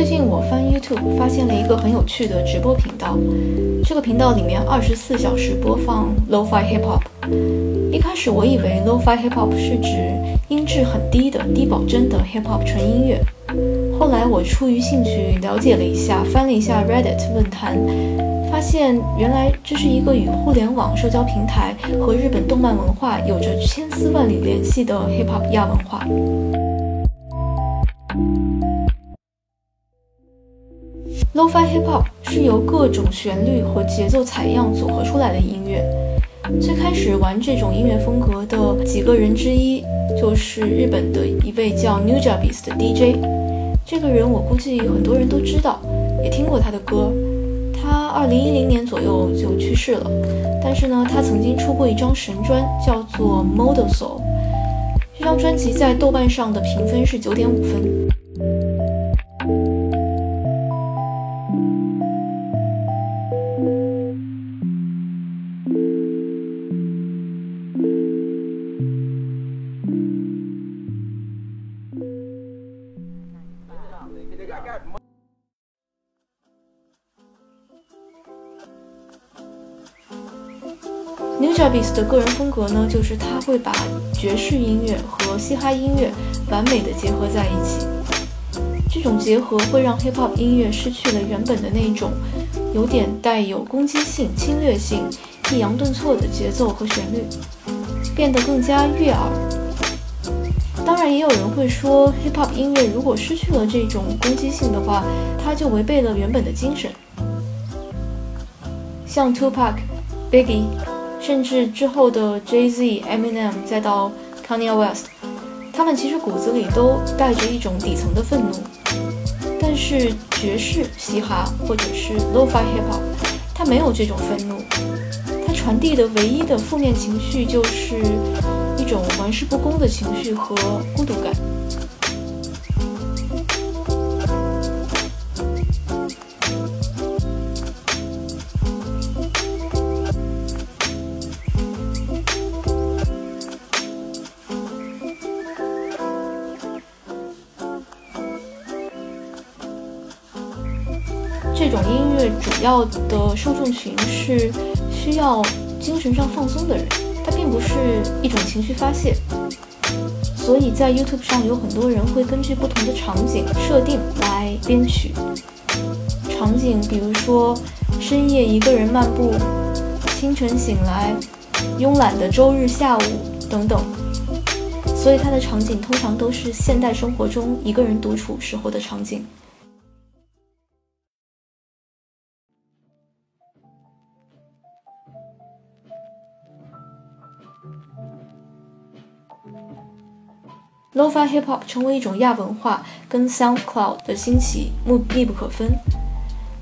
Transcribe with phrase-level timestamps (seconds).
[0.00, 3.18] 最近我翻 YouTube 发现了一个很有趣的直播频道，
[3.84, 7.02] 这个频道里面二十四小时播放 Lo-Fi Hip Hop。
[7.92, 10.10] 一开始我以为 Lo-Fi Hip Hop 是指
[10.48, 13.20] 音质很低的低保真的 Hip Hop 纯音乐。
[13.98, 17.76] 后来我出于兴趣了解了一下，翻了一下 Reddit 论坛，
[18.50, 26.06] 发现原来这是一个与互联网社交平台和日本动漫文化有着千丝万缕联系的 Hip Hop 亚文化。
[31.32, 35.88] Lo-Fi Hip Hop 是由各种旋律和节奏采样组合出来的音乐。
[36.60, 39.84] 最开始玩这种音乐风格的几个人之一，
[40.20, 43.16] 就是日本的一位叫 Nujabes 的 DJ。
[43.86, 45.80] 这个人我估计很多人都知道，
[46.24, 47.12] 也听过他的歌。
[47.80, 50.10] 他二零一零年左右就去世了，
[50.60, 54.20] 但是呢，他曾经出过一张神专，叫做 Model Soul。
[55.16, 58.08] 这张专辑在豆瓣上的评分是九点五分。
[74.40, 74.46] New
[81.54, 83.70] j a b i s 的个人风格呢，就是他会把
[84.14, 86.10] 爵士音乐和嘻哈音乐
[86.50, 87.86] 完美的结合在一起。
[88.90, 92.10] 这种结合会让 Hip Hop 音乐失去了原本的那种
[92.74, 95.04] 有点带有攻击性、侵略性、
[95.52, 97.22] 抑扬顿挫的节奏和旋律，
[98.16, 99.59] 变得更加悦耳。
[100.84, 105.04] 当然，也有人会说，Hip Hop 音乐如果失去了这种攻击性的话，
[105.42, 106.90] 它就违背了原本的精神。
[109.06, 109.74] 像 Tupac、
[110.30, 110.64] Biggie。
[111.22, 114.10] 甚至之后的 Jay Z、Eminem，再到
[114.48, 115.08] Kanye West，
[115.70, 118.58] 他们其实骨子里都带着一种底层的愤怒。
[119.60, 123.02] 但是爵士、嘻哈或者是 Lo-Fi Hip Hop，
[123.54, 124.62] 它没有这种愤怒，
[125.46, 127.96] 它传递的唯一的负面情绪就是
[128.90, 130.56] 种玩世不恭的情绪和
[130.96, 131.32] 孤独感。
[151.54, 154.50] 这种音乐主要的受众群是
[154.90, 155.40] 需要
[155.80, 156.88] 精神上放松的人，
[157.24, 159.16] 它并不是一种情绪发泄。
[160.36, 165.12] 所以在 YouTube 上有很多人会根据不同的场景设定来编曲。
[166.28, 167.56] 场景比如说
[168.00, 169.32] 深夜一个人漫步、
[170.18, 171.14] 清晨醒来、
[171.78, 173.02] 慵懒的周日下午
[173.48, 173.80] 等等。
[174.96, 179.26] 所以它的场景通常都是现代生活中一个人独处时候的场景。
[190.92, 195.70] Lo-Fi Hip Hop 成为一种亚文化，跟 SoundCloud 的兴起密密不可分。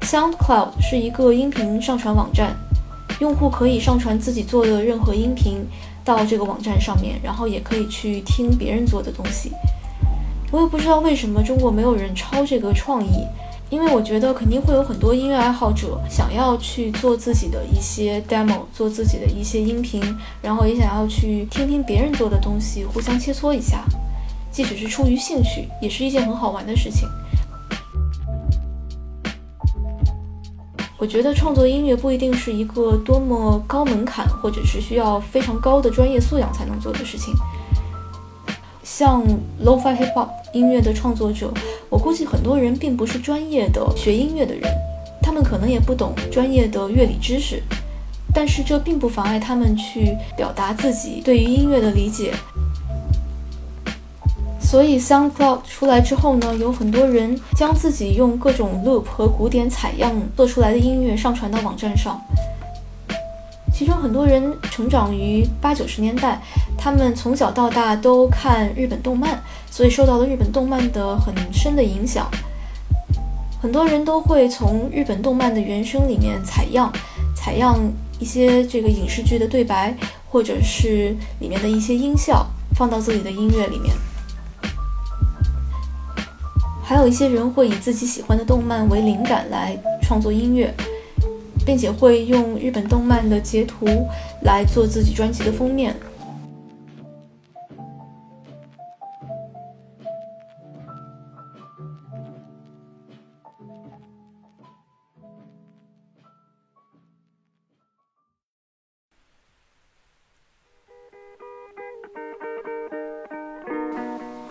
[0.02, 2.54] SoundCloud 是一个音频上传网站，
[3.20, 5.66] 用户可以上传自己做的任何音频
[6.04, 9.52] 到这个网站上面，然后也可以去听别人做的东西。
[10.50, 13.26] 我也不知道为什么中国没有人抄这个创意，
[13.70, 20.02] 因为我觉得肯定会有很多音乐爱好者想要去做自己的一些 demo，做自己的一些音频，
[20.40, 23.84] 然后也想要去听听别人做的东西，互相切磋一下。
[24.50, 27.06] 即使是出于兴趣，也是一件很好玩的事情。
[30.98, 37.32] 我觉得创作音乐不一定是一个多么高门槛，或者是需要非常高的专业素养才能做的事情。
[38.98, 39.22] 像
[39.64, 41.54] Lo-Fi Hip Hop 音乐的创作者，
[41.88, 44.62] 我估计很多人并不是专业的学音乐的人，
[45.22, 47.62] 他们可能也不懂专业的乐理知识，
[48.34, 52.34] 但是这并不妨碍他们去表达自己对于音乐的理解。
[54.60, 62.20] 所以 SoundCloud 出来之后呢，有很多人将自己用各种 loop 和古典采样做出来的音乐上传到网站上。
[63.78, 66.42] 其中很多人成长于八九十年代，
[66.76, 69.40] 他们从小到大都看日本动漫，
[69.70, 72.28] 所以受到了日本动漫的很深的影响。
[73.62, 76.92] 很多人都会从日本动漫的原声里面采样，
[77.36, 77.78] 采样
[78.18, 79.96] 一些这个影视剧的对白，
[80.28, 83.94] 或者是里面的一些音效，放到自己的音乐里面。
[86.82, 90.74] 还有一些人会以自己喜欢的动漫为灵感来创作音乐，
[91.68, 93.86] 并且会用日本动漫的截图
[94.40, 95.94] 来做自己专辑的封面。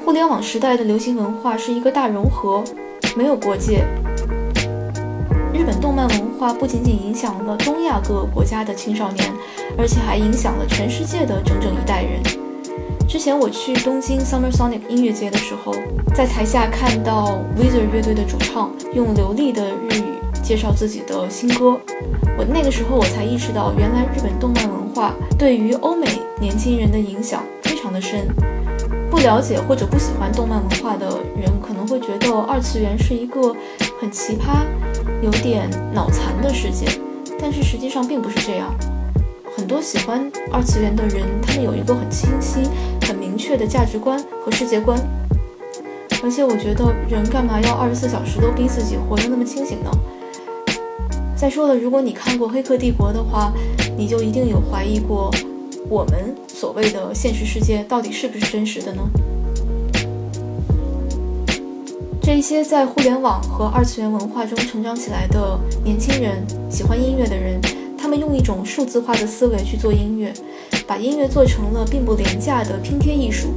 [0.06, 2.64] 互联网时代的流行文化是一个大融合
[3.16, 4.07] 没有国界。
[5.58, 9.34] 日本动漫文化不仅仅影响了东亚各个国家的青少年，
[9.76, 12.22] 而且还影响了全世界的整整一代人。
[13.10, 15.74] 之前我去东京 Summer Sonic 音乐节的时候，
[16.14, 21.80] 在台下看到 Weezer 乐队的主唱用流利的日语介绍自己的新歌，
[22.38, 26.08] 我那个时候我才意识到，原来日本动漫文化对于欧美
[26.40, 28.28] 年轻人的影响非常的深。
[29.10, 33.56] 不了解或者不喜欢动漫文化的人可能会觉得二次元是一个
[34.00, 34.64] 很奇葩。
[35.22, 36.86] 有点脑残的世界，
[37.40, 38.74] 但是实际上并不是这样。
[39.56, 42.70] 很多喜欢二次元的人，他们有一个很清晰、
[43.02, 45.00] 很明确的价值观和世界观。
[46.24, 49.90] 而且我觉得，人干嘛要二十四小时都逼自己活得那么清醒呢？
[51.36, 53.52] 再说了，如果你看过《黑客帝国》的话，
[53.98, 55.32] 你就一定有怀疑过，
[55.90, 59.02] 我们所谓的现实世界到底是不是真实的呢？
[62.28, 67.58] 这一些在互联网和二次元文化中成长起来的年轻人，喜欢音乐的人，
[67.98, 70.34] 他们用一种数字化的思维去做音乐，
[70.86, 73.54] 把音乐做成了并不廉价的拼贴艺术。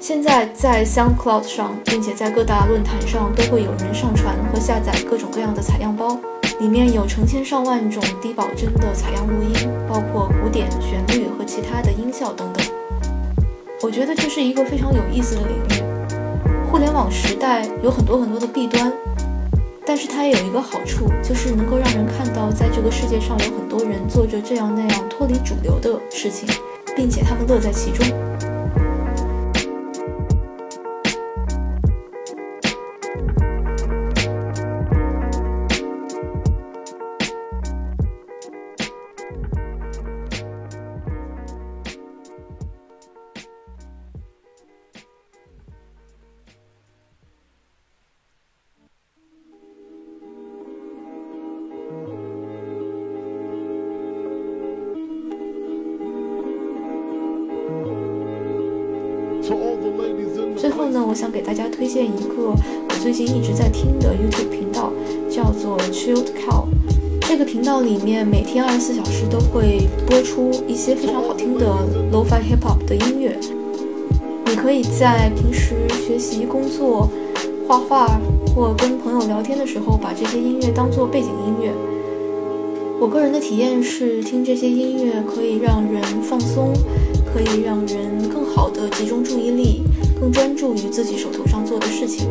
[0.00, 6.16] 现在在 SoundCloud 上，并且在各大论坛上，都会有人上传和下载各种各样的采样包，
[6.60, 12.64] 里面有成千上万种低保真的采样录音，包括古典旋律和其他的音效等等。
[13.82, 15.95] 我觉得这是一个非常有意思的领域。
[16.70, 18.92] 互联网时代有很多很多的弊端，
[19.86, 26.48] 但是它也有一个好处，就是能够让人看到，在这个世界上有很多人做着这样那样脱离主流的事情，
[26.94, 28.06] 并且他们乐在其中。
[60.86, 64.92] 后呢，我想给大家推荐一个我最近一直在听的 YouTube 频道，
[65.28, 66.66] 叫做 Chilled Cow。
[67.22, 71.66] 这个频道里面每天二十四小时都会播出一些非常好听的
[72.12, 73.36] Lo-Fi Hip Hop 的音乐。
[74.44, 75.74] 你可以在平时
[76.06, 77.08] 学习、工作、
[77.66, 78.06] 画画
[78.54, 81.72] 或跟朋友聊天的时候，把这些音乐当做背景音乐。
[83.00, 86.72] 我个人的体验是，听这些音乐可以让人放松。
[87.36, 89.82] 可以让人更好的集中注意力，
[90.18, 92.30] 更专注于自己手头上做的事情。